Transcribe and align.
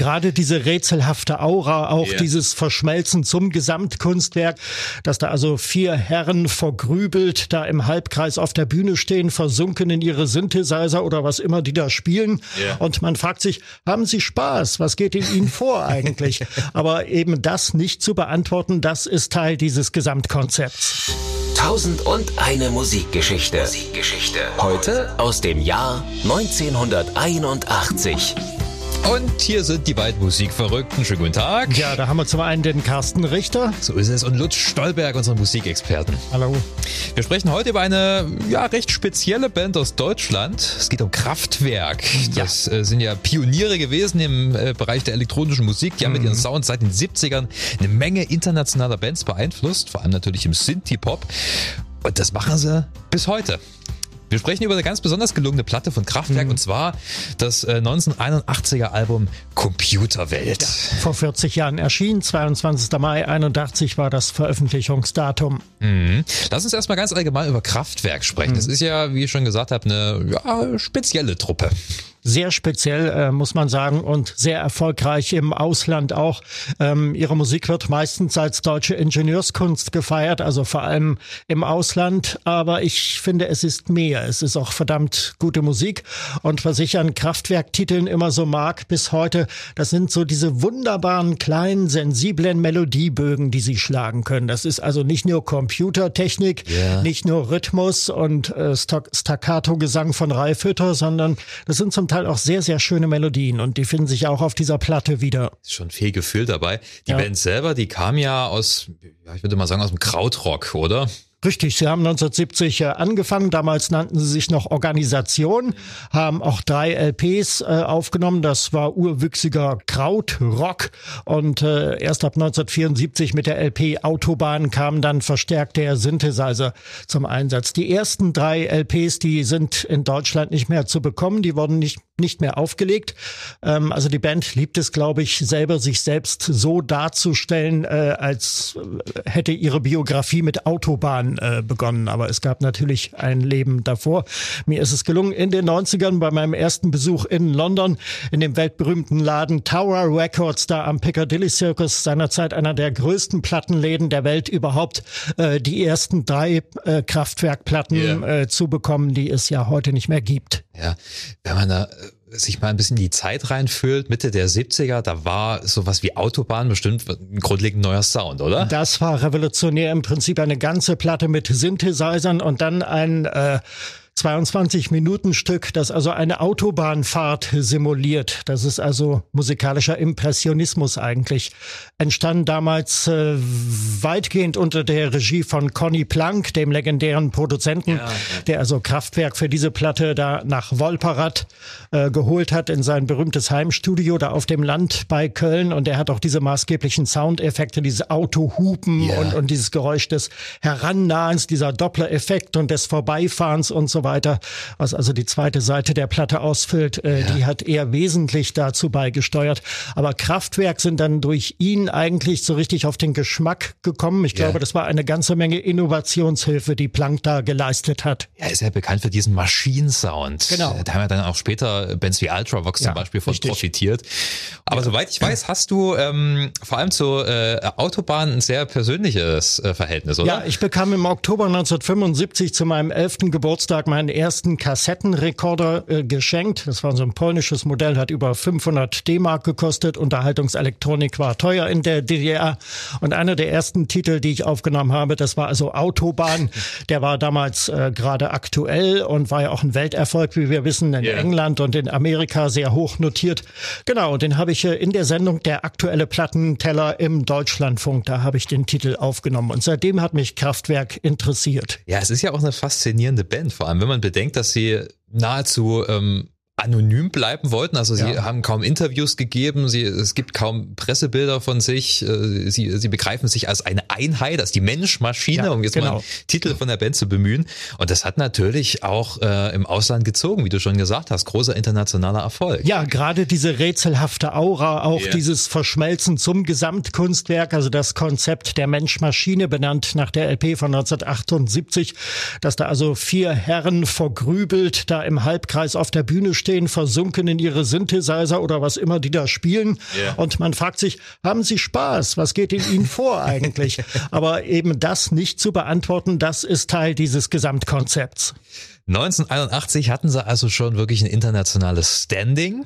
gerade 0.00 0.32
diese 0.32 0.64
rätselhafte 0.64 1.40
Aura, 1.40 1.90
auch 1.90 2.06
Ja. 2.08 2.16
dieses 2.16 2.54
Verschmelzen 2.54 3.22
zum 3.22 3.50
Gesamtkunstwerk, 3.50 4.56
dass 5.02 5.18
da 5.18 5.28
also 5.28 5.58
vier 5.58 5.92
Herren 5.94 6.48
vergrübelt 6.48 7.52
da 7.52 7.66
im 7.66 7.86
Halbkreis 7.86 8.38
auf 8.38 8.54
der 8.54 8.64
Bühne 8.64 8.96
stehen, 8.96 9.30
versunken 9.30 9.90
in 9.90 10.00
ihre 10.00 10.26
Synthesizer 10.26 11.04
oder 11.04 11.22
was 11.22 11.38
immer 11.38 11.60
die 11.60 11.74
da 11.74 11.90
spielen. 11.90 12.40
Ja. 12.66 12.76
Und 12.76 13.02
man 13.02 13.14
fragt 13.16 13.42
sich, 13.42 13.60
haben 13.86 14.06
sie 14.06 14.22
Spaß? 14.22 14.80
Was 14.80 14.96
geht 14.96 15.14
in 15.14 15.30
ihnen 15.34 15.48
vor 15.48 15.84
eigentlich? 15.86 16.46
Aber 16.72 17.06
eben 17.08 17.42
das 17.42 17.74
nicht 17.74 18.00
zu 18.02 18.14
beantworten, 18.14 18.80
das 18.80 19.04
ist 19.04 19.34
Teil 19.34 19.58
dieses 19.58 19.92
Gesamtkonzepts. 19.92 21.12
Tausend 21.56 22.00
und 22.06 22.38
eine 22.38 22.70
Musikgeschichte. 22.70 23.58
Musikgeschichte. 23.60 24.38
Heute 24.56 25.12
aus 25.18 25.42
dem 25.42 25.60
Jahr 25.60 26.02
1981. 26.22 28.34
Und 29.08 29.40
hier 29.40 29.64
sind 29.64 29.86
die 29.86 29.94
beiden 29.94 30.20
Musikverrückten. 30.20 31.04
Schönen 31.04 31.20
guten 31.20 31.32
Tag. 31.32 31.76
Ja, 31.76 31.96
da 31.96 32.06
haben 32.06 32.16
wir 32.16 32.26
zum 32.26 32.40
einen 32.40 32.62
den 32.62 32.84
Carsten 32.84 33.24
Richter. 33.24 33.72
So 33.80 33.94
ist 33.94 34.08
es. 34.08 34.24
Und 34.24 34.36
Lutz 34.36 34.54
Stolberg, 34.54 35.16
unseren 35.16 35.38
Musikexperten. 35.38 36.16
Hallo. 36.32 36.54
Wir 37.14 37.22
sprechen 37.22 37.50
heute 37.50 37.70
über 37.70 37.80
eine 37.80 38.26
ja, 38.48 38.66
recht 38.66 38.90
spezielle 38.90 39.48
Band 39.48 39.76
aus 39.76 39.94
Deutschland. 39.94 40.60
Es 40.60 40.88
geht 40.88 41.02
um 41.02 41.10
Kraftwerk. 41.10 42.02
Das 42.34 42.68
äh, 42.68 42.84
sind 42.84 43.00
ja 43.00 43.14
Pioniere 43.14 43.78
gewesen 43.78 44.20
im 44.20 44.54
äh, 44.54 44.74
Bereich 44.76 45.04
der 45.04 45.14
elektronischen 45.14 45.64
Musik. 45.64 45.96
Die 45.96 46.04
haben 46.04 46.12
mit 46.12 46.22
ihren 46.22 46.36
Sounds 46.36 46.66
seit 46.66 46.82
den 46.82 46.90
70ern 46.90 47.46
eine 47.78 47.88
Menge 47.88 48.24
internationaler 48.24 48.96
Bands 48.96 49.24
beeinflusst, 49.24 49.90
vor 49.90 50.02
allem 50.02 50.10
natürlich 50.10 50.46
im 50.46 50.54
Synthie-Pop. 50.54 51.26
Und 52.02 52.18
das 52.18 52.32
machen 52.32 52.56
sie 52.58 52.86
bis 53.10 53.26
heute. 53.26 53.58
Wir 54.30 54.38
sprechen 54.38 54.62
über 54.62 54.74
eine 54.74 54.84
ganz 54.84 55.00
besonders 55.00 55.34
gelungene 55.34 55.64
Platte 55.64 55.90
von 55.90 56.06
Kraftwerk 56.06 56.48
und 56.48 56.58
zwar 56.58 56.92
das 57.38 57.64
äh, 57.64 57.82
1981er 57.84 58.92
Album 58.92 59.26
Computerwelt. 59.56 60.62
Vor 60.62 61.14
40 61.14 61.56
Jahren 61.56 61.78
erschienen, 61.78 62.22
22. 62.22 62.96
Mai 63.00 63.26
81 63.26 63.98
war 63.98 64.08
das 64.08 64.30
Veröffentlichungsdatum. 64.30 65.60
Mhm. 65.80 66.24
Lass 66.48 66.62
uns 66.62 66.72
erstmal 66.72 66.96
ganz 66.96 67.12
allgemein 67.12 67.48
über 67.48 67.60
Kraftwerk 67.60 68.24
sprechen. 68.24 68.54
Das 68.54 68.68
ist 68.68 68.80
ja, 68.80 69.12
wie 69.12 69.24
ich 69.24 69.30
schon 69.32 69.44
gesagt 69.44 69.72
habe, 69.72 69.84
eine 69.86 70.24
ja, 70.30 70.78
spezielle 70.78 71.36
Truppe. 71.36 71.68
Sehr 72.22 72.50
speziell, 72.50 73.08
äh, 73.08 73.32
muss 73.32 73.54
man 73.54 73.68
sagen, 73.68 74.02
und 74.02 74.34
sehr 74.36 74.58
erfolgreich 74.60 75.32
im 75.32 75.52
Ausland 75.52 76.12
auch. 76.12 76.42
Ähm, 76.78 77.14
ihre 77.14 77.36
Musik 77.36 77.68
wird 77.68 77.88
meistens 77.88 78.36
als 78.36 78.60
deutsche 78.62 78.94
Ingenieurskunst 78.94 79.90
gefeiert, 79.92 80.40
also 80.40 80.64
vor 80.64 80.82
allem 80.82 81.16
im 81.48 81.64
Ausland. 81.64 82.38
Aber 82.44 82.82
ich 82.82 83.20
finde, 83.20 83.48
es 83.48 83.64
ist 83.64 83.88
mehr. 83.88 84.26
Es 84.28 84.42
ist 84.42 84.56
auch 84.56 84.72
verdammt 84.72 85.34
gute 85.38 85.62
Musik. 85.62 86.04
Und 86.42 86.64
was 86.64 86.78
ich 86.78 86.98
an 86.98 87.14
Kraftwerktiteln 87.14 88.06
immer 88.06 88.30
so 88.30 88.44
mag 88.44 88.86
bis 88.88 89.12
heute, 89.12 89.46
das 89.74 89.90
sind 89.90 90.10
so 90.10 90.24
diese 90.24 90.62
wunderbaren, 90.62 91.38
kleinen, 91.38 91.88
sensiblen 91.88 92.60
Melodiebögen, 92.60 93.50
die 93.50 93.60
sie 93.60 93.78
schlagen 93.78 94.24
können. 94.24 94.46
Das 94.46 94.64
ist 94.64 94.80
also 94.80 95.02
nicht 95.02 95.26
nur 95.26 95.44
Computertechnik, 95.44 96.64
Ja. 96.68 97.02
nicht 97.02 97.24
nur 97.24 97.50
Rhythmus 97.50 98.08
und 98.10 98.50
äh, 98.56 98.76
Staccato-Gesang 98.76 100.12
von 100.12 100.30
Ralf 100.32 100.64
Hütter, 100.64 100.94
sondern 100.94 101.36
das 101.66 101.76
sind 101.78 101.92
zum 101.92 102.08
Teil 102.10 102.26
auch 102.26 102.38
sehr, 102.38 102.62
sehr 102.62 102.78
schöne 102.78 103.06
Melodien 103.06 103.60
und 103.60 103.76
die 103.76 103.84
finden 103.84 104.06
sich 104.06 104.26
auch 104.26 104.42
auf 104.42 104.54
dieser 104.54 104.78
Platte 104.78 105.20
wieder. 105.20 105.52
Ist 105.62 105.72
schon 105.72 105.90
viel 105.90 106.12
Gefühl 106.12 106.44
dabei. 106.46 106.80
Die 107.06 107.12
Ja. 107.12 107.16
Band 107.16 107.36
selber, 107.36 107.74
die 107.74 107.86
kam 107.88 108.18
ja 108.18 108.46
aus, 108.46 108.90
ja, 109.24 109.34
ich 109.34 109.42
würde 109.42 109.56
mal 109.56 109.66
sagen, 109.66 109.82
aus 109.82 109.90
dem 109.90 109.98
Krautrock, 109.98 110.74
oder? 110.74 111.08
Richtig, 111.42 111.76
sie 111.78 111.86
haben 111.86 112.00
1970 112.00 112.82
äh, 112.82 112.84
angefangen. 112.84 113.48
Damals 113.48 113.90
nannten 113.90 114.18
sie 114.18 114.26
sich 114.26 114.50
noch 114.50 114.70
Organisation, 114.70 115.74
haben 116.10 116.42
auch 116.42 116.60
drei 116.60 116.92
LPs 116.92 117.62
äh, 117.62 117.64
aufgenommen. 117.64 118.42
Das 118.42 118.74
war 118.74 118.94
urwüchsiger 118.94 119.78
Krautrock. 119.86 120.90
Und 121.24 121.62
äh, 121.62 121.98
erst 121.98 122.24
ab 122.26 122.34
1974 122.36 123.32
mit 123.32 123.46
der 123.46 123.58
LP 123.58 124.04
Autobahn 124.04 124.70
kam 124.70 125.00
dann 125.00 125.22
verstärkt 125.22 125.78
der 125.78 125.96
Synthesizer 125.96 126.74
zum 127.06 127.24
Einsatz. 127.24 127.72
Die 127.72 127.90
ersten 127.90 128.34
drei 128.34 128.66
LPs, 128.66 129.18
die 129.18 129.42
sind 129.44 129.84
in 129.84 130.04
Deutschland 130.04 130.50
nicht 130.50 130.68
mehr 130.68 130.84
zu 130.84 131.00
bekommen. 131.00 131.40
Die 131.40 131.56
wurden 131.56 131.78
nicht 131.78 132.00
nicht 132.20 132.40
mehr 132.40 132.58
aufgelegt. 132.58 133.14
Ähm, 133.62 133.92
also 133.92 134.08
die 134.08 134.18
Band 134.18 134.54
liebt 134.54 134.78
es, 134.78 134.92
glaube 134.92 135.22
ich, 135.22 135.38
selber 135.38 135.78
sich 135.78 136.00
selbst 136.00 136.42
so 136.42 136.80
darzustellen, 136.80 137.84
äh, 137.84 137.88
als 138.18 138.76
äh, 139.14 139.30
hätte 139.30 139.52
ihre 139.52 139.80
Biografie 139.80 140.42
mit 140.42 140.66
Autobahn 140.66 141.38
äh, 141.38 141.62
begonnen. 141.62 142.08
Aber 142.08 142.28
es 142.28 142.40
gab 142.40 142.60
natürlich 142.60 143.14
ein 143.16 143.40
Leben 143.40 143.82
davor. 143.84 144.24
Mir 144.66 144.80
ist 144.82 144.92
es 144.92 145.04
gelungen, 145.04 145.32
in 145.32 145.50
den 145.50 145.68
90ern 145.68 146.18
bei 146.18 146.30
meinem 146.30 146.54
ersten 146.54 146.90
Besuch 146.90 147.24
in 147.24 147.52
London 147.52 147.98
in 148.30 148.40
dem 148.40 148.56
weltberühmten 148.56 149.18
Laden 149.18 149.64
Tower 149.64 150.14
Records 150.16 150.66
da 150.66 150.84
am 150.84 151.00
Piccadilly 151.00 151.48
Circus, 151.48 152.04
seinerzeit 152.04 152.54
einer 152.54 152.74
der 152.74 152.90
größten 152.92 153.42
Plattenläden 153.42 154.10
der 154.10 154.24
Welt 154.24 154.48
überhaupt, 154.48 155.02
äh, 155.36 155.60
die 155.60 155.84
ersten 155.84 156.24
drei 156.24 156.62
äh, 156.84 157.02
Kraftwerkplatten 157.02 157.96
Ja. 158.22 158.40
äh, 158.40 158.48
zu 158.48 158.68
bekommen, 158.68 159.14
die 159.14 159.30
es 159.30 159.48
ja 159.50 159.68
heute 159.68 159.92
nicht 159.92 160.08
mehr 160.08 160.20
gibt. 160.20 160.64
Ja, 160.76 160.96
wenn 161.44 161.54
man 161.54 161.68
da 161.68 161.88
sich 162.32 162.60
mal 162.60 162.68
ein 162.68 162.76
bisschen 162.76 162.96
die 162.96 163.10
Zeit 163.10 163.50
reinfühlt, 163.50 164.10
Mitte 164.10 164.30
der 164.30 164.48
70er, 164.48 165.02
da 165.02 165.24
war 165.24 165.66
sowas 165.66 166.02
wie 166.02 166.16
Autobahn 166.16 166.68
bestimmt 166.68 167.04
ein 167.08 167.40
grundlegend 167.40 167.82
neuer 167.82 168.02
Sound, 168.02 168.40
oder? 168.40 168.66
Das 168.66 169.00
war 169.00 169.22
revolutionär 169.22 169.92
im 169.92 170.02
Prinzip 170.02 170.38
eine 170.38 170.56
ganze 170.56 170.96
Platte 170.96 171.28
mit 171.28 171.48
Synthesizern 171.48 172.40
und 172.40 172.60
dann 172.60 172.82
ein 172.82 173.24
äh, 173.26 173.60
22-Minuten-Stück, 174.18 175.72
das 175.72 175.90
also 175.90 176.10
eine 176.10 176.40
Autobahnfahrt 176.40 177.48
simuliert. 177.52 178.42
Das 178.44 178.64
ist 178.64 178.80
also 178.80 179.22
musikalischer 179.32 179.96
Impressionismus 179.98 180.98
eigentlich. 180.98 181.52
Entstanden 181.98 182.44
damals 182.44 183.06
äh, 183.06 183.36
weitgehend 184.00 184.56
unter 184.56 184.84
der 184.84 185.12
Regie 185.12 185.42
von 185.42 185.72
Conny 185.72 186.04
Plank, 186.04 186.52
dem 186.54 186.70
legendären 186.70 187.30
Produzenten, 187.30 188.00
der 188.46 188.58
also 188.58 188.80
Kraftwerk 188.80 189.36
für 189.36 189.48
diese 189.48 189.70
Platte 189.70 190.14
da 190.14 190.42
nach 190.44 190.78
Wolperath 190.78 191.46
äh, 191.92 192.10
geholt 192.10 192.52
hat 192.52 192.70
in 192.70 192.82
sein 192.82 193.06
berühmtes 193.06 193.50
Heimstudio 193.50 194.18
da 194.18 194.30
auf 194.30 194.46
dem 194.46 194.62
Land 194.62 195.08
bei 195.08 195.28
Köln. 195.28 195.72
Und 195.72 195.88
er 195.88 195.96
hat 195.96 196.10
auch 196.10 196.20
diese 196.20 196.40
maßgeblichen 196.40 197.06
Soundeffekte, 197.06 197.82
diese 197.82 198.10
Autohupen 198.10 199.02
Ja. 199.08 199.18
und, 199.20 199.34
und 199.34 199.50
dieses 199.50 199.70
Geräusch 199.70 200.08
des 200.08 200.30
Herannahens, 200.60 201.46
dieser 201.46 201.72
Doppler-Effekt 201.72 202.56
und 202.56 202.70
des 202.70 202.86
Vorbeifahrens 202.86 203.70
und 203.70 203.88
so 203.88 203.99
weiter, 204.04 204.40
was 204.78 204.94
also 204.94 205.12
die 205.12 205.24
zweite 205.26 205.60
Seite 205.60 205.94
der 205.94 206.06
Platte 206.06 206.40
ausfüllt, 206.40 207.02
äh, 207.04 207.22
die 207.24 207.44
hat 207.44 207.62
er 207.62 207.92
wesentlich 207.92 208.52
dazu 208.54 208.90
beigesteuert. 208.90 209.62
Aber 209.94 210.14
Kraftwerk 210.14 210.80
sind 210.80 211.00
dann 211.00 211.20
durch 211.20 211.56
ihn 211.58 211.88
eigentlich 211.88 212.44
so 212.44 212.54
richtig 212.54 212.86
auf 212.86 212.96
den 212.96 213.14
Geschmack 213.14 213.74
gekommen. 213.82 214.24
Ich 214.24 214.32
Ja. 214.32 214.46
glaube, 214.46 214.58
das 214.58 214.74
war 214.74 214.84
eine 214.86 215.04
ganze 215.04 215.36
Menge 215.36 215.58
Innovationshilfe, 215.58 216.76
die 216.76 216.88
Planck 216.88 217.22
da 217.22 217.40
geleistet 217.40 218.04
hat. 218.04 218.28
Er 218.36 218.50
ist 218.50 218.60
ja 218.62 218.70
bekannt 218.70 219.02
für 219.02 219.10
diesen 219.10 219.34
Maschinensound. 219.34 220.46
Genau. 220.48 220.76
Da 220.84 220.94
haben 220.94 221.00
ja 221.02 221.08
dann 221.08 221.20
auch 221.24 221.36
später 221.36 221.96
Bands 221.96 222.20
wie 222.20 222.30
Ultravox 222.30 222.80
Ja, 222.80 222.86
zum 222.88 222.94
Beispiel 222.94 223.20
von 223.20 223.32
richtig. 223.32 223.50
profitiert. 223.50 224.02
Aber 224.64 224.82
soweit 224.82 225.10
ich 225.10 225.20
weiß, 225.20 225.48
hast 225.48 225.70
du 225.70 225.94
ähm, 225.96 226.50
vor 226.62 226.78
allem 226.78 226.90
zur 226.90 227.26
äh, 227.28 227.60
Autobahn 227.76 228.32
ein 228.32 228.40
sehr 228.40 228.66
persönliches 228.66 229.58
äh, 229.60 229.74
Verhältnis, 229.74 230.18
oder? 230.18 230.26
Ja, 230.28 230.44
ich 230.46 230.58
bekam 230.60 230.92
im 230.92 231.04
Oktober 231.06 231.46
1975 231.46 232.54
zu 232.54 232.64
meinem 232.64 232.90
elften 232.90 233.30
Geburtstag 233.30 233.86
meinen 233.90 234.08
ersten 234.08 234.56
Kassettenrekorder 234.56 235.84
äh, 235.88 236.04
geschenkt. 236.04 236.66
Das 236.66 236.82
war 236.82 236.96
so 236.96 237.02
ein 237.02 237.12
polnisches 237.12 237.64
Modell, 237.64 237.96
hat 237.96 238.10
über 238.10 238.34
500 238.34 239.06
D-Mark 239.06 239.44
gekostet. 239.44 239.96
Unterhaltungselektronik 239.96 241.18
war 241.18 241.36
teuer 241.36 241.66
in 241.68 241.82
der 241.82 242.02
DDR. 242.02 242.58
Und 243.00 243.12
einer 243.12 243.36
der 243.36 243.50
ersten 243.52 243.88
Titel, 243.88 244.20
die 244.20 244.30
ich 244.32 244.44
aufgenommen 244.44 244.92
habe, 244.92 245.16
das 245.16 245.36
war 245.36 245.48
also 245.48 245.72
Autobahn. 245.74 246.50
Der 246.88 247.02
war 247.02 247.18
damals 247.18 247.68
äh, 247.68 247.92
gerade 247.94 248.30
aktuell 248.30 249.02
und 249.02 249.30
war 249.30 249.42
ja 249.42 249.50
auch 249.50 249.62
ein 249.62 249.74
Welterfolg, 249.74 250.36
wie 250.36 250.48
wir 250.50 250.64
wissen, 250.64 250.94
in 250.94 251.04
Ja. 251.04 251.14
England 251.14 251.60
und 251.60 251.74
in 251.74 251.88
Amerika 251.88 252.48
sehr 252.48 252.72
hoch 252.72 252.98
notiert. 252.98 253.42
Genau, 253.84 254.16
den 254.16 254.36
habe 254.36 254.52
ich 254.52 254.64
äh, 254.64 254.74
in 254.74 254.92
der 254.92 255.04
Sendung 255.04 255.40
Der 255.42 255.64
aktuelle 255.64 256.06
Plattenteller 256.06 257.00
im 257.00 257.24
Deutschlandfunk, 257.26 258.06
da 258.06 258.22
habe 258.22 258.36
ich 258.36 258.46
den 258.46 258.66
Titel 258.66 258.96
aufgenommen. 258.96 259.50
Und 259.50 259.62
seitdem 259.62 260.00
hat 260.00 260.14
mich 260.14 260.36
Kraftwerk 260.36 260.98
interessiert. 261.02 261.80
Ja, 261.86 261.98
es 261.98 262.10
ist 262.10 262.22
ja 262.22 262.32
auch 262.32 262.38
eine 262.40 262.52
faszinierende 262.52 263.24
Band, 263.24 263.52
vor 263.52 263.68
allem 263.68 263.79
wenn 263.80 263.88
man 263.88 264.00
bedenkt, 264.00 264.36
dass 264.36 264.52
sie 264.52 264.80
nahezu 265.08 265.84
ähm, 265.88 266.30
anonym 266.60 267.10
bleiben 267.10 267.50
wollten. 267.50 267.76
Also 267.76 267.94
sie 267.94 268.02
Ja. 268.04 268.24
haben 268.24 268.42
kaum 268.42 268.62
Interviews 268.62 269.16
gegeben, 269.16 269.68
sie, 269.68 269.82
es 269.82 270.14
gibt 270.14 270.34
kaum 270.34 270.74
Pressebilder 270.76 271.40
von 271.40 271.60
sich, 271.60 272.02
äh, 272.02 272.50
sie, 272.50 272.76
sie 272.78 272.88
begreifen 272.88 273.28
sich 273.28 273.48
als 273.48 273.64
eine 273.64 273.82
Einheit, 273.88 274.40
als 274.40 274.52
die 274.52 274.60
Mensch-Maschine, 274.60 275.44
Ja, 275.44 275.50
um 275.50 275.64
jetzt 275.64 275.74
mal 275.76 275.80
genau. 275.82 275.94
einen 275.96 276.04
Titel 276.26 276.54
von 276.54 276.68
der 276.68 276.76
Band 276.76 276.94
zu 276.96 277.08
bemühen. 277.08 277.46
Und 277.78 277.90
das 277.90 278.04
hat 278.04 278.18
natürlich 278.18 278.82
auch 278.84 279.20
äh, 279.22 279.54
im 279.54 279.64
Ausland 279.66 280.04
gezogen, 280.04 280.44
wie 280.44 280.48
du 280.50 280.60
schon 280.60 280.76
gesagt 280.76 281.10
hast, 281.10 281.24
großer 281.24 281.56
internationaler 281.56 282.20
Erfolg. 282.20 282.64
Ja, 282.66 282.84
gerade 282.84 283.26
diese 283.26 283.58
rätselhafte 283.58 284.34
Aura, 284.34 284.82
auch 284.84 285.00
Ja. 285.00 285.10
dieses 285.12 285.46
Verschmelzen 285.46 286.18
zum 286.18 286.44
Gesamtkunstwerk, 286.44 287.54
also 287.54 287.70
das 287.70 287.94
Konzept 287.94 288.58
der 288.58 288.66
Mensch-Maschine, 288.66 289.48
benannt 289.48 289.94
nach 289.94 290.10
der 290.10 290.28
LP 290.30 290.56
von 290.58 290.74
1978, 290.74 291.94
dass 292.42 292.56
da 292.56 292.66
also 292.66 292.94
vier 292.94 293.32
Herren 293.32 293.86
vergrübelt 293.86 294.90
da 294.90 295.02
im 295.02 295.24
Halbkreis 295.24 295.74
auf 295.74 295.90
der 295.90 296.02
Bühne 296.02 296.34
stehen 296.34 296.49
stehen, 296.50 296.66
versunken 296.66 297.28
in 297.28 297.38
ihre 297.38 297.64
Synthesizer 297.64 298.42
oder 298.42 298.60
was 298.60 298.76
immer 298.76 298.98
die 298.98 299.12
da 299.12 299.28
spielen. 299.28 299.78
Ja. 299.96 300.14
Und 300.14 300.40
man 300.40 300.52
fragt 300.52 300.80
sich, 300.80 300.98
haben 301.22 301.44
sie 301.44 301.58
Spaß? 301.58 302.16
Was 302.16 302.34
geht 302.34 302.52
in 302.52 302.62
ihnen 302.72 302.86
vor 302.86 303.22
eigentlich? 303.24 303.82
Aber 304.10 304.44
eben 304.44 304.80
das 304.80 305.12
nicht 305.12 305.38
zu 305.38 305.52
beantworten, 305.52 306.18
das 306.18 306.42
ist 306.42 306.68
Teil 306.70 306.96
dieses 306.96 307.30
Gesamtkonzepts. 307.30 308.34
1981 308.88 309.90
hatten 309.90 310.08
sie 310.08 310.26
also 310.26 310.48
schon 310.48 310.76
wirklich 310.76 311.02
ein 311.02 311.06
internationales 311.06 312.02
Standing. 312.02 312.64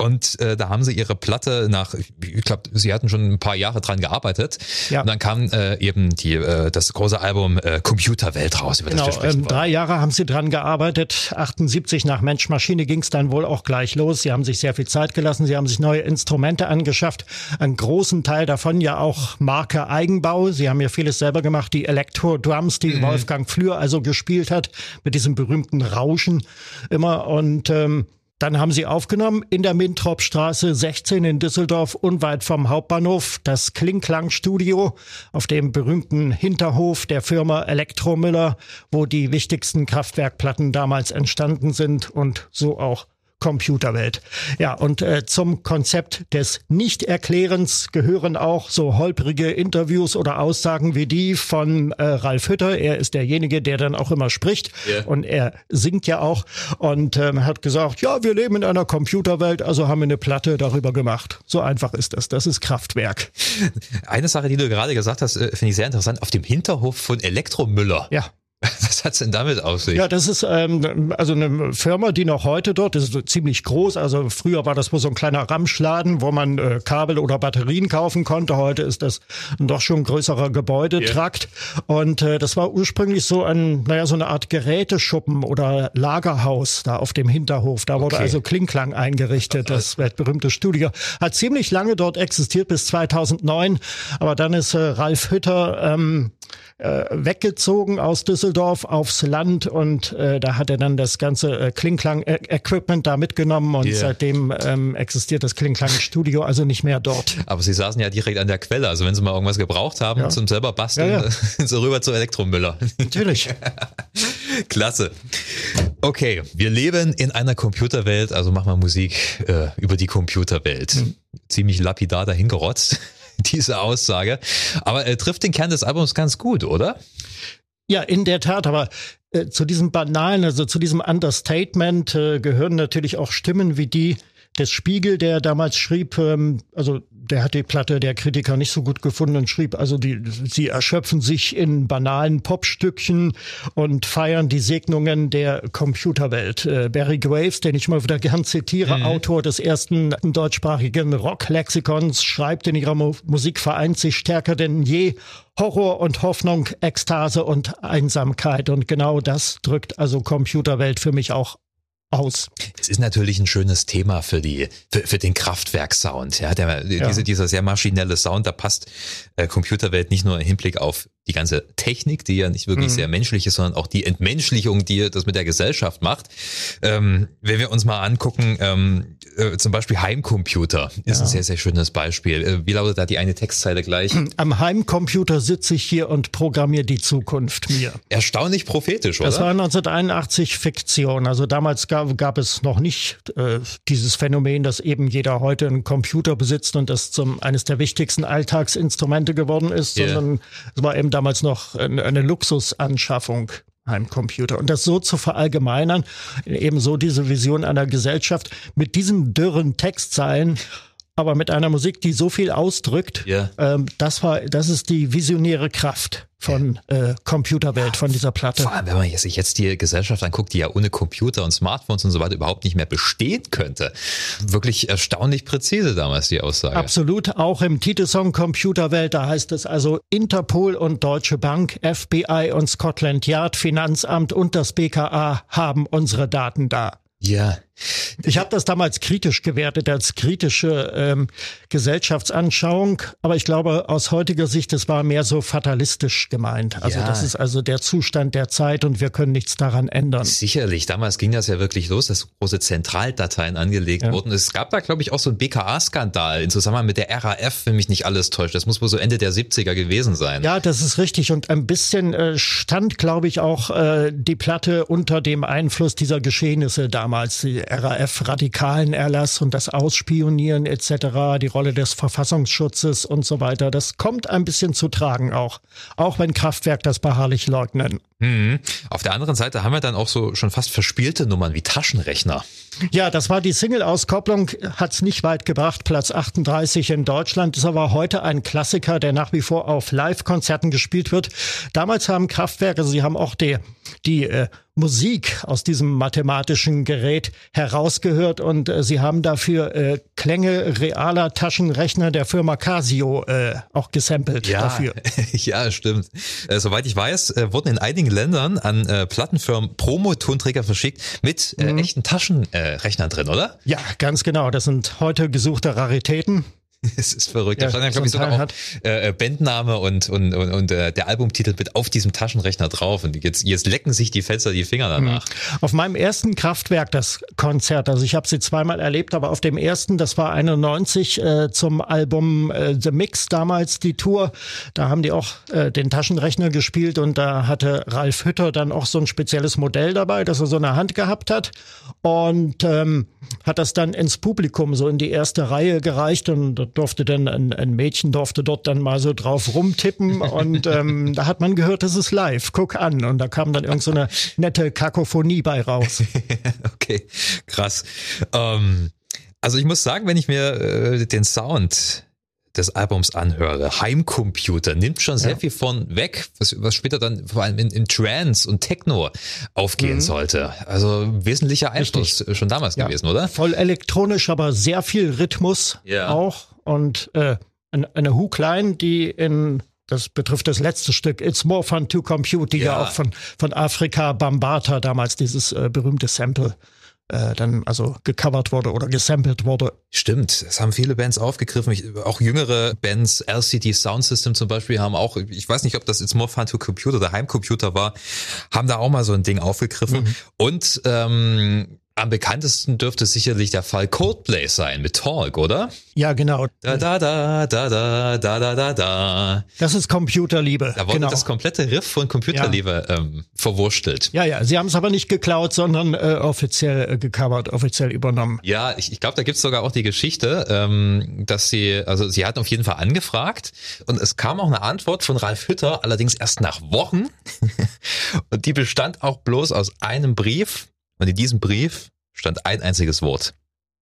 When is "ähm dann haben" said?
27.68-28.72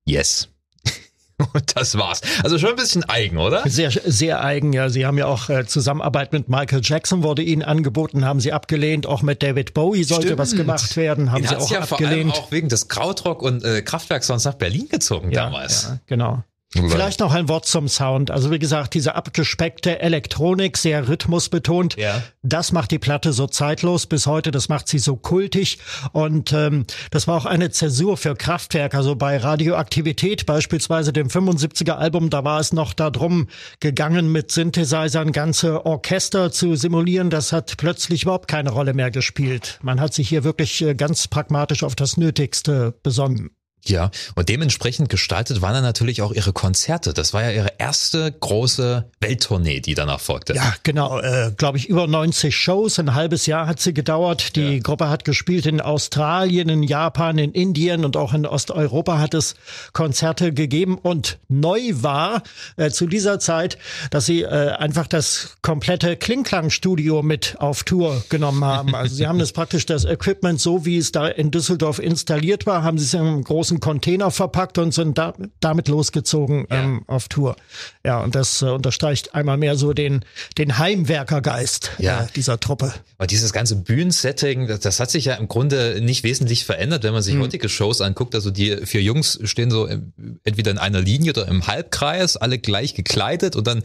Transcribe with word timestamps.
Yes. 0.05 0.49
Und 1.55 1.77
das 1.77 1.97
war's. 1.97 2.21
Also 2.43 2.59
schon 2.59 2.71
ein 2.71 2.77
bisschen 2.77 3.05
eigen, 3.05 3.39
oder? 3.39 3.69
Sehr, 3.69 3.91
sehr 3.91 4.43
eigen, 4.43 4.73
ja. 4.73 4.89
Sie 4.89 5.07
haben 5.07 5.19
ja 5.19 5.27
auch 5.27 5.49
äh, 5.51 5.67
Zusammenarbeit 5.67 6.33
mit 6.33 6.49
Michael 6.49 6.81
Jackson 6.83 7.23
wurde 7.23 7.43
Ihnen 7.43 7.63
angeboten, 7.63 8.25
haben 8.25 8.41
Sie 8.41 8.53
abgelehnt. 8.53 9.07
Auch 9.07 9.23
mit 9.23 9.43
David 9.43 9.75
Bowie 9.75 10.05
sollte 10.05 10.29
Stimmt. 10.29 10.39
was 10.39 10.57
gemacht 10.57 10.97
werden, 10.97 11.31
haben 11.31 11.43
Den 11.43 11.51
Sie 11.51 11.57
auch 11.57 11.71
ja 11.71 11.81
abgelehnt. 11.81 12.33
Vor 12.33 12.35
allem 12.37 12.47
auch 12.47 12.51
wegen 12.51 12.69
des 12.69 12.89
Krautrock 12.89 13.43
und 13.43 13.65
äh, 13.65 13.83
Kraftwerkssounds 13.83 14.45
nach 14.45 14.55
Berlin 14.55 14.89
gezogen 14.89 15.31
ja, 15.31 15.45
damals. 15.45 15.85
Ja, 15.85 15.99
genau. 16.07 16.43
Vielleicht 16.71 17.21
noch 17.21 17.33
ein 17.33 17.49
Wort 17.49 17.65
zum 17.65 17.89
Sound. 17.89 18.31
Also 18.31 18.51
wie 18.51 18.59
gesagt, 18.59 18.93
diese 18.93 19.15
abgespeckte 19.15 20.01
Elektronik, 20.01 20.77
sehr 20.77 21.09
rhythmusbetont, 21.09 21.97
ja. 21.97 22.23
das 22.43 22.73
macht 22.73 22.91
die 22.91 22.99
Platte 22.99 23.33
so 23.33 23.47
zeitlos 23.47 24.07
bis 24.07 24.27
heute, 24.27 24.51
das 24.51 24.69
macht 24.69 24.87
sie 24.87 24.99
so 24.99 25.17
kultig. 25.17 25.79
Und 26.13 26.53
ähm, 26.53 26.85
das 27.11 27.27
war 27.27 27.39
auch 27.39 27.47
eine 27.47 27.71
Zäsur 27.71 28.19
für 28.19 28.35
Kraftwerk. 28.35 28.95
Also 28.95 29.17
bei 29.17 29.39
Radioaktivität, 29.39 30.45
beispielsweise 30.45 31.15
dem 31.15 31.29
75er 31.29 31.93
Album, 31.93 32.29
da 32.29 32.45
war 32.45 32.61
es 32.61 32.75
noch 32.75 32.93
darum 32.93 33.49
gegangen, 33.81 34.31
mit 34.31 34.53
Synthesizern 34.53 35.33
ganze 35.33 35.87
Orchester 35.87 36.53
zu 36.53 36.77
simulieren. 36.77 37.31
Das 37.31 37.51
hat 37.51 37.79
plötzlich 37.79 38.25
überhaupt 38.25 38.47
keine 38.47 38.73
Rolle 38.73 38.93
mehr 38.93 39.11
gespielt. 39.11 39.79
Man 39.81 40.01
hat 40.01 40.13
sich 40.13 40.29
hier 40.29 40.45
wirklich 40.45 40.83
äh, 40.83 40.95
ganz 40.95 41.29
pragmatisch 41.29 41.83
auf 41.83 41.97
das 41.97 42.19
Nötigste 42.19 42.95
besonnen. 43.03 43.53
Ja, 43.85 44.11
und 44.35 44.49
dementsprechend 44.49 45.09
gestaltet 45.09 45.63
waren 45.63 45.73
dann 45.73 45.83
natürlich 45.83 46.21
auch 46.21 46.33
ihre 46.33 46.53
Konzerte. 46.53 47.15
Das 47.15 47.33
war 47.33 47.43
ja 47.43 47.51
ihre 47.51 47.73
erste 47.79 48.31
große 48.31 49.05
Welttournee, 49.21 49.81
die 49.81 49.95
danach 49.95 50.21
folgte. 50.21 50.55
Ja, 50.55 50.75
genau. 50.83 51.21
Äh, 51.21 51.53
Glaube 51.57 51.79
ich, 51.79 51.89
über 51.89 52.07
90 52.07 52.55
Shows. 52.55 52.99
Ein 52.99 53.15
halbes 53.15 53.47
Jahr 53.47 53.67
hat 53.67 53.81
sie 53.81 53.95
gedauert. 53.95 54.57
Die 54.57 54.75
ja. 54.75 54.79
Gruppe 54.81 55.09
hat 55.09 55.25
gespielt 55.25 55.67
in 55.67 55.81
Australien, 55.81 56.69
in 56.69 56.83
Japan, 56.83 57.39
in 57.39 57.53
Indien 57.53 58.05
und 58.05 58.17
auch 58.17 58.35
in 58.35 58.47
Osteuropa 58.47 59.19
hat 59.19 59.35
es 59.35 59.55
Konzerte 59.93 60.53
gegeben. 60.53 60.99
Und 60.99 61.39
neu 61.49 61.81
war 61.95 62.43
äh, 62.77 62.91
zu 62.91 63.07
dieser 63.07 63.39
Zeit, 63.39 63.79
dass 64.11 64.27
sie 64.27 64.43
äh, 64.43 64.73
einfach 64.73 65.07
das 65.07 65.57
komplette 65.63 66.17
Klingklang-Studio 66.17 67.23
mit 67.23 67.57
auf 67.59 67.85
Tour 67.85 68.23
genommen 68.29 68.65
haben. 68.65 68.95
Also 68.95 69.15
sie 69.15 69.27
haben 69.27 69.39
das 69.39 69.53
praktisch 69.59 69.87
das 69.87 70.05
Equipment 70.05 70.61
so, 70.61 70.85
wie 70.85 70.99
es 70.99 71.13
da 71.13 71.27
in 71.27 71.51
Düsseldorf 71.51 71.99
installiert 71.99 72.67
war, 72.67 72.83
haben 72.83 72.99
sie 72.99 73.05
es 73.05 73.15
im 73.15 73.43
großen 73.43 73.68
großen 73.69 73.81
Container 73.81 74.31
verpackt 74.31 74.79
und 74.79 74.93
sind 74.93 75.19
da, 75.19 75.35
damit 75.61 75.89
losgezogen 75.89 76.67
ja. 76.71 76.83
ähm, 76.83 77.03
auf 77.07 77.29
Tour. 77.29 77.57
Ja, 78.05 78.23
und 78.23 78.35
das 78.35 78.63
äh, 78.63 78.67
unterstreicht 78.67 79.35
einmal 79.35 79.59
mehr 79.59 79.77
so 79.77 79.93
den, 79.93 80.25
den 80.57 80.79
Heimwerkergeist 80.79 81.93
ja. 81.99 82.23
äh, 82.23 82.27
dieser 82.35 82.59
Truppe. 82.59 82.95
Aber 83.19 83.27
dieses 83.27 83.53
ganze 83.53 83.77
Bühnensetting, 83.77 84.67
das, 84.67 84.81
das, 84.81 85.01
hat 85.01 85.11
sich 85.11 85.27
ja 85.27 85.35
im 85.35 85.49
Grunde 85.49 86.01
nicht 86.01 86.25
wesentlich 86.25 86.65
verändert, 86.65 87.05
wenn 87.05 87.13
man 87.13 87.23
sich 87.23 87.35
mhm. 87.35 87.43
heutige 87.43 87.69
Shows 87.69 88.01
anguckt. 88.01 88.35
Also 88.35 88.51
die 88.51 88.87
vier 88.87 89.03
Jungs 89.03 89.39
stehen 89.45 89.71
so 89.71 89.87
entweder 90.45 90.71
in 90.71 90.79
einer 90.79 91.01
Linie 91.01 91.33
oder 91.33 91.49
im 91.49 91.67
Halbkreis, 91.67 92.37
alle 92.37 92.59
gleich 92.59 92.95
gekleidet 92.95 93.57
und 93.57 93.67
dann 93.67 93.83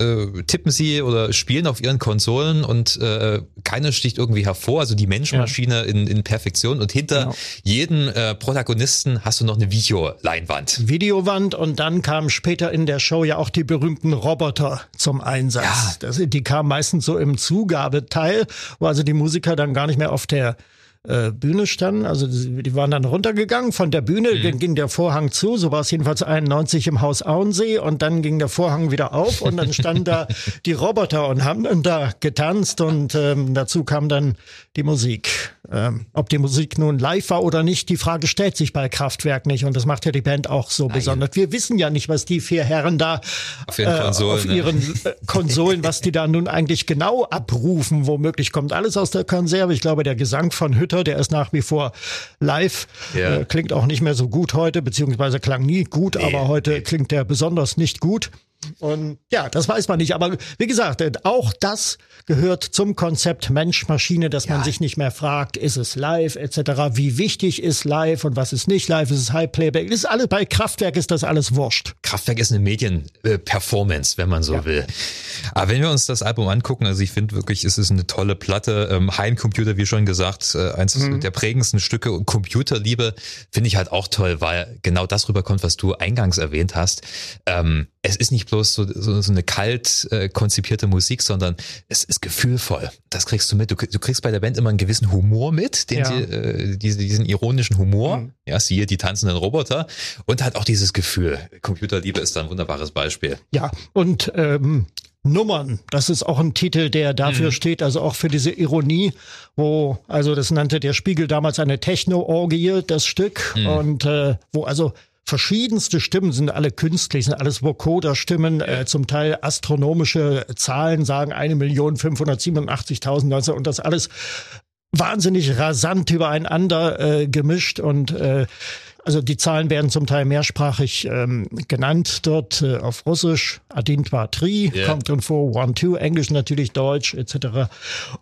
äh, 0.00 0.42
tippen 0.46 0.72
sie 0.72 1.02
oder 1.02 1.32
spielen 1.32 1.66
auf 1.66 1.80
ihren 1.80 1.98
Konsolen 1.98 2.64
und 2.64 2.96
äh, 2.96 3.42
keiner 3.64 3.92
sticht 3.92 4.18
irgendwie 4.18 4.44
hervor. 4.44 4.80
Also 4.80 4.94
die 4.94 5.06
Menschmaschine 5.06 5.74
ja. 5.74 5.82
in, 5.82 6.06
in 6.06 6.24
Perfektion 6.24 6.80
und 6.80 6.90
hinter 6.90 7.20
genau. 7.20 7.36
jedem 7.62 8.08
äh, 8.08 8.34
Protagonisten 8.34 9.19
hast 9.22 9.40
du 9.40 9.44
noch 9.44 9.56
eine 9.56 9.70
Videoleinwand. 9.70 10.88
Videowand 10.88 11.54
und 11.54 11.80
dann 11.80 12.02
kamen 12.02 12.30
später 12.30 12.72
in 12.72 12.86
der 12.86 12.98
Show 12.98 13.24
ja 13.24 13.36
auch 13.36 13.50
die 13.50 13.64
berühmten 13.64 14.12
Roboter 14.12 14.80
zum 14.96 15.20
Einsatz. 15.20 15.64
Ja. 15.64 15.94
Das, 16.00 16.20
die 16.22 16.44
kamen 16.44 16.68
meistens 16.68 17.04
so 17.04 17.18
im 17.18 17.38
Zugabeteil, 17.38 18.46
wo 18.78 18.86
also 18.86 19.02
die 19.02 19.12
Musiker 19.12 19.56
dann 19.56 19.74
gar 19.74 19.86
nicht 19.86 19.98
mehr 19.98 20.12
auf 20.12 20.26
der 20.26 20.56
äh, 21.08 21.30
Bühne 21.30 21.66
standen. 21.66 22.04
Also 22.04 22.26
die, 22.26 22.74
waren 22.74 22.90
dann 22.90 23.04
runtergegangen 23.06 23.72
von 23.72 23.90
der 23.90 24.02
Bühne, 24.02 24.32
Mhm. 24.34 24.42
dann 24.42 24.58
ging 24.58 24.74
der 24.74 24.88
Vorhang 24.88 25.30
zu, 25.30 25.56
so 25.56 25.72
war 25.72 25.80
es 25.80 25.90
jedenfalls 25.90 26.22
91 26.22 26.86
im 26.86 27.00
Haus 27.00 27.22
Auensee 27.22 27.78
und 27.78 28.02
dann 28.02 28.20
ging 28.20 28.38
der 28.38 28.48
Vorhang 28.48 28.90
wieder 28.90 29.14
auf 29.14 29.40
und 29.40 29.56
dann 29.56 29.72
standen 29.72 30.04
da 30.04 30.28
die 30.66 30.72
Roboter 30.72 31.28
und 31.28 31.42
haben 31.44 31.64
dann 31.64 31.82
da 31.82 32.10
getanzt 32.20 32.80
und 32.82 33.14
ähm, 33.14 33.54
dazu 33.54 33.84
kam 33.84 34.08
dann 34.10 34.34
die 34.76 34.82
Musik. 34.82 35.30
Ähm, 35.72 36.06
ob 36.12 36.28
die 36.28 36.38
Musik 36.38 36.78
nun 36.78 36.98
live 36.98 37.30
war 37.30 37.44
oder 37.44 37.62
nicht, 37.62 37.88
die 37.88 37.96
Frage 37.96 38.26
stellt 38.26 38.56
sich 38.56 38.72
bei 38.72 38.88
Kraftwerk 38.88 39.46
nicht 39.46 39.64
und 39.64 39.76
das 39.76 39.86
macht 39.86 40.04
ja 40.04 40.12
die 40.12 40.20
Band 40.20 40.50
auch 40.50 40.70
so 40.70 40.88
besonders. 40.88 41.30
Wir 41.34 41.52
wissen 41.52 41.78
ja 41.78 41.90
nicht, 41.90 42.08
was 42.08 42.24
die 42.24 42.40
vier 42.40 42.64
Herren 42.64 42.98
da 42.98 43.20
Auf 43.66 43.78
ihren 43.78 43.94
äh, 43.94 44.00
Konsolen, 44.00 44.38
auf 44.38 44.44
ne? 44.46 44.54
ihren 44.56 44.78
äh, 45.04 45.14
Konsolen, 45.26 45.84
was 45.84 46.00
die 46.00 46.12
da 46.12 46.26
nun 46.26 46.48
eigentlich 46.48 46.86
genau 46.86 47.24
abrufen. 47.24 48.06
Womöglich 48.06 48.52
kommt 48.52 48.72
alles 48.72 48.96
aus 48.96 49.10
der 49.12 49.24
Konserve. 49.24 49.72
Ich 49.72 49.80
glaube, 49.80 50.02
der 50.02 50.16
Gesang 50.16 50.50
von 50.50 50.76
Hütter, 50.90 51.04
der 51.04 51.18
ist 51.18 51.30
nach 51.30 51.52
wie 51.52 51.62
vor 51.62 51.92
live. 52.40 52.86
Ja. 53.14 53.36
Äh, 53.36 53.44
klingt 53.44 53.72
auch 53.72 53.86
nicht 53.86 54.02
mehr 54.02 54.14
so 54.14 54.28
gut 54.28 54.54
heute, 54.54 54.82
beziehungsweise 54.82 55.40
klang 55.40 55.62
nie 55.62 55.84
gut, 55.84 56.16
aber 56.16 56.48
heute 56.48 56.82
klingt 56.82 57.10
der 57.10 57.24
besonders 57.24 57.76
nicht 57.76 58.00
gut. 58.00 58.30
Und 58.78 59.18
ja, 59.30 59.48
das 59.48 59.68
weiß 59.68 59.88
man 59.88 59.98
nicht. 59.98 60.14
Aber 60.14 60.36
wie 60.58 60.66
gesagt, 60.66 61.24
auch 61.24 61.52
das 61.60 61.98
gehört 62.26 62.62
zum 62.62 62.94
Konzept 62.94 63.50
Mensch-Maschine, 63.50 64.28
dass 64.28 64.48
man 64.48 64.62
sich 64.64 64.80
nicht 64.80 64.96
mehr 64.96 65.10
fragt, 65.10 65.56
ist 65.56 65.76
es 65.76 65.96
live 65.96 66.36
etc. 66.36 66.96
Wie 66.96 67.16
wichtig 67.16 67.62
ist 67.62 67.84
live 67.84 68.24
und 68.24 68.36
was 68.36 68.52
ist 68.52 68.68
nicht 68.68 68.88
live? 68.88 69.10
Ist 69.10 69.18
es 69.18 69.32
High-Playback? 69.32 69.90
Ist 69.90 70.04
alles 70.04 70.28
bei 70.28 70.44
Kraftwerk 70.44 70.96
ist 70.96 71.10
das 71.10 71.24
alles 71.24 71.54
wurscht. 71.54 71.94
Kraftwerk 72.02 72.38
ist 72.38 72.52
eine 72.52 72.60
Medien-Performance, 72.60 74.18
wenn 74.18 74.28
man 74.28 74.42
so 74.42 74.64
will. 74.64 74.86
Aber 75.54 75.70
wenn 75.70 75.80
wir 75.80 75.90
uns 75.90 76.06
das 76.06 76.22
Album 76.22 76.48
angucken, 76.48 76.86
also 76.86 77.00
ich 77.02 77.10
finde 77.10 77.34
wirklich, 77.34 77.64
es 77.64 77.78
ist 77.78 77.90
eine 77.90 78.06
tolle 78.06 78.36
Platte. 78.36 78.88
Ähm, 78.92 79.16
Heimcomputer, 79.16 79.76
wie 79.76 79.86
schon 79.86 80.04
gesagt, 80.04 80.54
äh, 80.54 80.72
eins 80.72 80.98
der 81.00 81.30
prägendsten 81.30 81.80
Stücke. 81.80 82.12
Und 82.12 82.26
Computerliebe 82.26 83.14
finde 83.50 83.68
ich 83.68 83.76
halt 83.76 83.90
auch 83.90 84.08
toll, 84.08 84.40
weil 84.40 84.78
genau 84.82 85.06
das 85.06 85.28
rüberkommt, 85.28 85.62
was 85.62 85.76
du 85.76 85.94
eingangs 85.94 86.38
erwähnt 86.38 86.74
hast. 86.74 87.02
Ähm, 87.46 87.86
es 88.02 88.16
ist 88.16 88.32
nicht 88.32 88.48
bloß 88.48 88.74
so, 88.74 88.86
so, 88.86 89.20
so 89.20 89.30
eine 89.30 89.42
kalt 89.42 90.08
äh, 90.10 90.28
konzipierte 90.28 90.86
Musik, 90.86 91.22
sondern 91.22 91.56
es 91.88 92.04
ist 92.04 92.22
gefühlvoll. 92.22 92.90
Das 93.10 93.26
kriegst 93.26 93.52
du 93.52 93.56
mit. 93.56 93.70
Du, 93.70 93.74
du 93.74 93.98
kriegst 93.98 94.22
bei 94.22 94.30
der 94.30 94.40
Band 94.40 94.56
immer 94.56 94.70
einen 94.70 94.78
gewissen 94.78 95.12
Humor 95.12 95.52
mit, 95.52 95.90
den 95.90 95.98
Ja. 95.98 96.04
sie, 96.06 96.22
äh, 96.22 96.76
diese, 96.76 96.98
diesen 96.98 97.26
ironischen 97.26 97.76
Humor. 97.76 98.30
Ja, 98.46 98.58
siehe 98.58 98.86
die 98.86 98.96
tanzenden 98.96 99.36
Roboter. 99.36 99.86
Und 100.24 100.42
halt 100.42 100.56
auch 100.56 100.64
dieses 100.64 100.92
Gefühl. 100.92 101.38
Computerliebe 101.60 102.20
ist 102.20 102.36
da 102.36 102.40
ein 102.40 102.50
wunderbares 102.50 102.90
Beispiel. 102.90 103.38
Ja, 103.52 103.70
und 103.92 104.32
ähm, 104.34 104.86
Nummern, 105.22 105.80
das 105.90 106.08
ist 106.08 106.22
auch 106.22 106.38
ein 106.38 106.54
Titel, 106.54 106.88
der 106.88 107.12
dafür 107.12 107.52
steht, 107.52 107.82
also 107.82 108.00
auch 108.00 108.14
für 108.14 108.28
diese 108.28 108.50
Ironie, 108.50 109.12
wo, 109.54 109.98
also 110.08 110.34
das 110.34 110.50
nannte 110.50 110.80
der 110.80 110.94
Spiegel 110.94 111.26
damals 111.26 111.58
eine 111.58 111.78
Techno-Orgie, 111.78 112.80
das 112.86 113.04
Stück, 113.04 113.54
und 113.54 114.06
äh, 114.06 114.36
wo 114.52 114.64
also 114.64 114.94
verschiedenste 115.30 116.00
Stimmen 116.00 116.32
sind 116.32 116.50
alle 116.50 116.72
künstlich, 116.72 117.26
sind 117.26 117.34
alles 117.34 117.62
Vocoder-Stimmen, 117.62 118.60
äh, 118.60 118.84
zum 118.84 119.06
Teil 119.06 119.38
astronomische 119.40 120.44
Zahlen 120.56 121.04
sagen 121.04 121.32
eine 121.32 121.54
Million 121.54 121.96
587.000 121.96 123.52
und 123.52 123.66
das 123.66 123.78
alles 123.78 124.08
wahnsinnig 124.90 125.56
rasant 125.56 126.10
übereinander 126.10 126.98
äh, 126.98 127.28
gemischt 127.28 127.78
und 127.78 128.10
äh, 128.10 128.46
also 129.04 129.22
die 129.22 129.36
Zahlen 129.36 129.70
werden 129.70 129.88
zum 129.88 130.06
Teil 130.06 130.24
mehrsprachig 130.24 131.06
ähm, 131.06 131.46
genannt 131.68 132.26
dort 132.26 132.60
äh, 132.60 132.76
auf 132.78 133.06
Russisch, 133.06 133.60
Adin 133.68 134.04
Tri, 134.04 134.72
Ja. 134.74 134.88
kommt 134.88 135.08
drin 135.08 135.22
vor, 135.22 135.54
One, 135.54 135.74
Two, 135.74 135.94
Englisch 135.94 136.30
natürlich, 136.30 136.72
Deutsch 136.72 137.14
etc. 137.14 137.70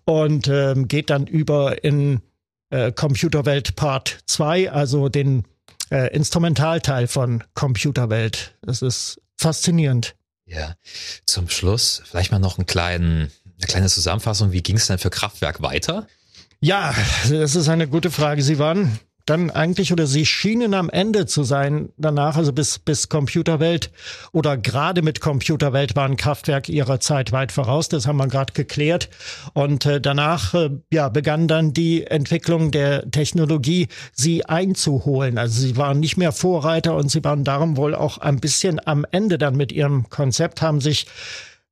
Und 0.04 0.46
ähm, 0.46 0.86
geht 0.86 1.08
dann 1.08 1.26
über 1.26 1.82
in 1.82 2.20
äh, 2.70 2.92
Computerwelt 2.92 3.76
Part 3.76 4.18
2, 4.26 4.70
also 4.70 5.08
den 5.08 5.44
äh, 5.90 6.14
Instrumentalteil 6.14 7.06
von 7.06 7.44
Computerwelt. 7.54 8.56
Das 8.62 8.82
ist 8.82 9.20
faszinierend. 9.36 10.14
Ja. 10.46 10.74
Zum 11.26 11.48
Schluss 11.48 12.02
vielleicht 12.04 12.32
mal 12.32 12.38
noch 12.38 12.58
einen 12.58 12.66
kleinen, 12.66 13.30
eine 13.58 13.66
kleine 13.66 13.88
Zusammenfassung. 13.88 14.52
Wie 14.52 14.62
ging 14.62 14.76
es 14.76 14.86
denn 14.86 14.98
für 14.98 15.10
Kraftwerk 15.10 15.62
weiter? 15.62 16.06
Ja, 16.60 16.94
das 17.30 17.54
ist 17.54 17.68
eine 17.68 17.86
gute 17.86 18.10
Frage. 18.10 18.42
Sie 18.42 18.58
waren 18.58 18.98
dann 19.28 19.50
eigentlich 19.50 19.92
oder 19.92 20.06
sie 20.06 20.26
schienen 20.26 20.74
am 20.74 20.88
Ende 20.90 21.26
zu 21.26 21.42
sein 21.42 21.90
danach, 21.96 22.36
also 22.36 22.52
bis, 22.52 22.78
bis 22.78 23.08
Computerwelt 23.08 23.90
oder 24.32 24.56
gerade 24.56 25.02
mit 25.02 25.20
Computerwelt 25.20 25.96
waren 25.96 26.16
Kraftwerk 26.16 26.68
ihrer 26.68 27.00
Zeit 27.00 27.32
weit 27.32 27.52
voraus. 27.52 27.88
Das 27.88 28.06
haben 28.06 28.16
wir 28.16 28.28
gerade 28.28 28.52
geklärt. 28.52 29.08
Und 29.52 29.86
äh, 29.86 30.00
danach 30.00 30.54
äh, 30.54 30.70
ja, 30.92 31.08
begann 31.08 31.48
dann 31.48 31.72
die 31.72 32.06
Entwicklung 32.06 32.70
der 32.70 33.10
Technologie, 33.10 33.88
sie 34.12 34.44
einzuholen. 34.44 35.38
Also 35.38 35.60
sie 35.60 35.76
waren 35.76 36.00
nicht 36.00 36.16
mehr 36.16 36.32
Vorreiter 36.32 36.94
und 36.94 37.10
sie 37.10 37.24
waren 37.24 37.44
darum 37.44 37.76
wohl 37.76 37.94
auch 37.94 38.18
ein 38.18 38.40
bisschen 38.40 38.80
am 38.86 39.04
Ende 39.10 39.38
dann 39.38 39.56
mit 39.56 39.72
ihrem 39.72 40.08
Konzept, 40.08 40.62
haben 40.62 40.80
sich 40.80 41.06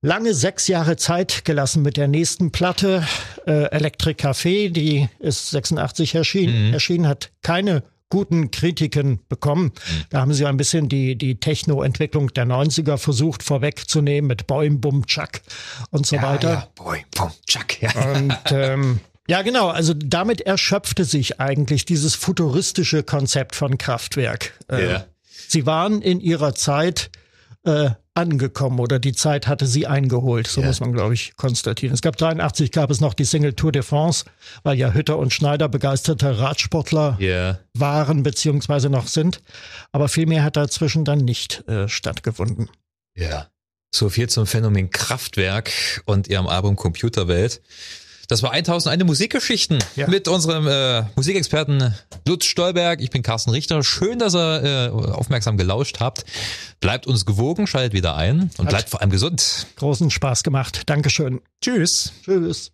lange 0.02 0.34
sechs 0.34 0.68
Jahre 0.68 0.96
Zeit 0.96 1.44
gelassen 1.44 1.82
mit 1.82 1.96
der 1.96 2.08
nächsten 2.08 2.52
Platte, 2.52 3.06
äh, 3.46 3.70
Electric 3.70 4.22
Café, 4.22 4.70
die 4.70 5.08
ist 5.18 5.50
86 5.50 6.14
erschienen, 6.14 6.72
erschienen, 6.72 7.06
hat 7.08 7.30
keine 7.42 7.82
guten 8.08 8.52
Kritiken 8.52 9.20
bekommen. 9.28 9.72
Da 10.10 10.20
haben 10.20 10.32
sie 10.32 10.46
ein 10.46 10.56
bisschen 10.56 10.88
die, 10.88 11.16
die 11.16 11.40
Techno-Entwicklung 11.40 12.32
der 12.34 12.46
90er 12.46 12.98
versucht 12.98 13.42
vorwegzunehmen 13.42 14.28
mit 14.28 14.46
Boim, 14.46 14.80
Bum, 14.80 15.06
Chuck 15.06 15.40
und 15.90 16.06
so 16.06 16.22
weiter. 16.22 16.50
Ja, 16.50 16.68
boy, 16.76 17.04
boom, 17.16 17.32
Chuck. 17.46 17.82
Ja. 17.82 17.90
Und 18.12 18.38
ähm, 18.52 19.00
ja, 19.28 19.42
genau. 19.42 19.68
Also 19.70 19.92
damit 19.92 20.40
erschöpfte 20.40 21.04
sich 21.04 21.40
eigentlich 21.40 21.84
dieses 21.84 22.14
futuristische 22.14 23.02
Konzept 23.02 23.56
von 23.56 23.76
Kraftwerk. 23.76 24.52
Äh, 24.70 24.88
Ja. 24.92 25.04
Sie 25.48 25.66
waren 25.66 26.00
in 26.00 26.20
ihrer 26.20 26.54
Zeit 26.54 27.10
äh, 27.64 27.90
angekommen 28.16 28.80
oder 28.80 28.98
die 28.98 29.12
Zeit 29.12 29.46
hatte 29.46 29.66
sie 29.66 29.86
eingeholt. 29.86 30.46
So 30.46 30.60
Ja. 30.60 30.66
muss 30.68 30.80
man, 30.80 30.92
glaube 30.92 31.14
ich, 31.14 31.36
konstatieren. 31.36 31.94
Es 31.94 32.02
gab 32.02 32.16
83 32.16 32.72
gab 32.72 32.90
es 32.90 33.00
noch 33.00 33.14
die 33.14 33.24
Single 33.24 33.52
Tour 33.54 33.72
de 33.72 33.82
France, 33.82 34.24
weil 34.62 34.78
ja 34.78 34.92
Hütter 34.92 35.18
und 35.18 35.32
Schneider 35.32 35.68
begeisterte 35.68 36.38
Radsportler 36.38 37.16
Ja. 37.20 37.58
waren 37.74 38.22
beziehungsweise 38.22 38.88
noch 38.90 39.06
sind. 39.06 39.42
Aber 39.92 40.08
viel 40.08 40.26
mehr 40.26 40.42
hat 40.42 40.56
dazwischen 40.56 41.04
dann 41.04 41.18
nicht 41.18 41.66
äh, 41.68 41.88
stattgefunden. 41.88 42.68
Ja. 43.14 43.48
So 43.94 44.08
viel 44.08 44.28
zum 44.28 44.46
Phänomen 44.46 44.90
Kraftwerk 44.90 45.70
und 46.06 46.28
ihrem 46.28 46.46
Album 46.48 46.76
Computerwelt. 46.76 47.62
Das 48.28 48.42
war 48.42 48.52
1001 48.52 49.04
Musikgeschichten 49.04 49.78
Ja. 49.94 50.08
mit 50.08 50.28
unserem 50.28 50.66
äh, 50.66 51.02
Musikexperten 51.16 51.94
Lutz 52.26 52.44
Stolberg. 52.44 53.00
Ich 53.00 53.10
bin 53.10 53.22
Carsten 53.22 53.50
Richter. 53.50 53.82
Schön, 53.82 54.18
dass 54.18 54.34
ihr 54.34 54.62
äh, 54.64 54.88
aufmerksam 54.90 55.56
gelauscht 55.56 56.00
habt. 56.00 56.24
Bleibt 56.80 57.06
uns 57.06 57.24
gewogen, 57.24 57.66
schaltet 57.66 57.92
wieder 57.92 58.16
ein 58.16 58.50
und 58.58 58.68
bleibt 58.68 58.90
vor 58.90 59.00
allem 59.00 59.10
gesund. 59.10 59.66
Großen 59.76 60.10
Spaß 60.10 60.42
gemacht. 60.42 60.82
Dankeschön. 60.86 61.40
Tschüss. 61.62 62.12
Tschüss. 62.24 62.72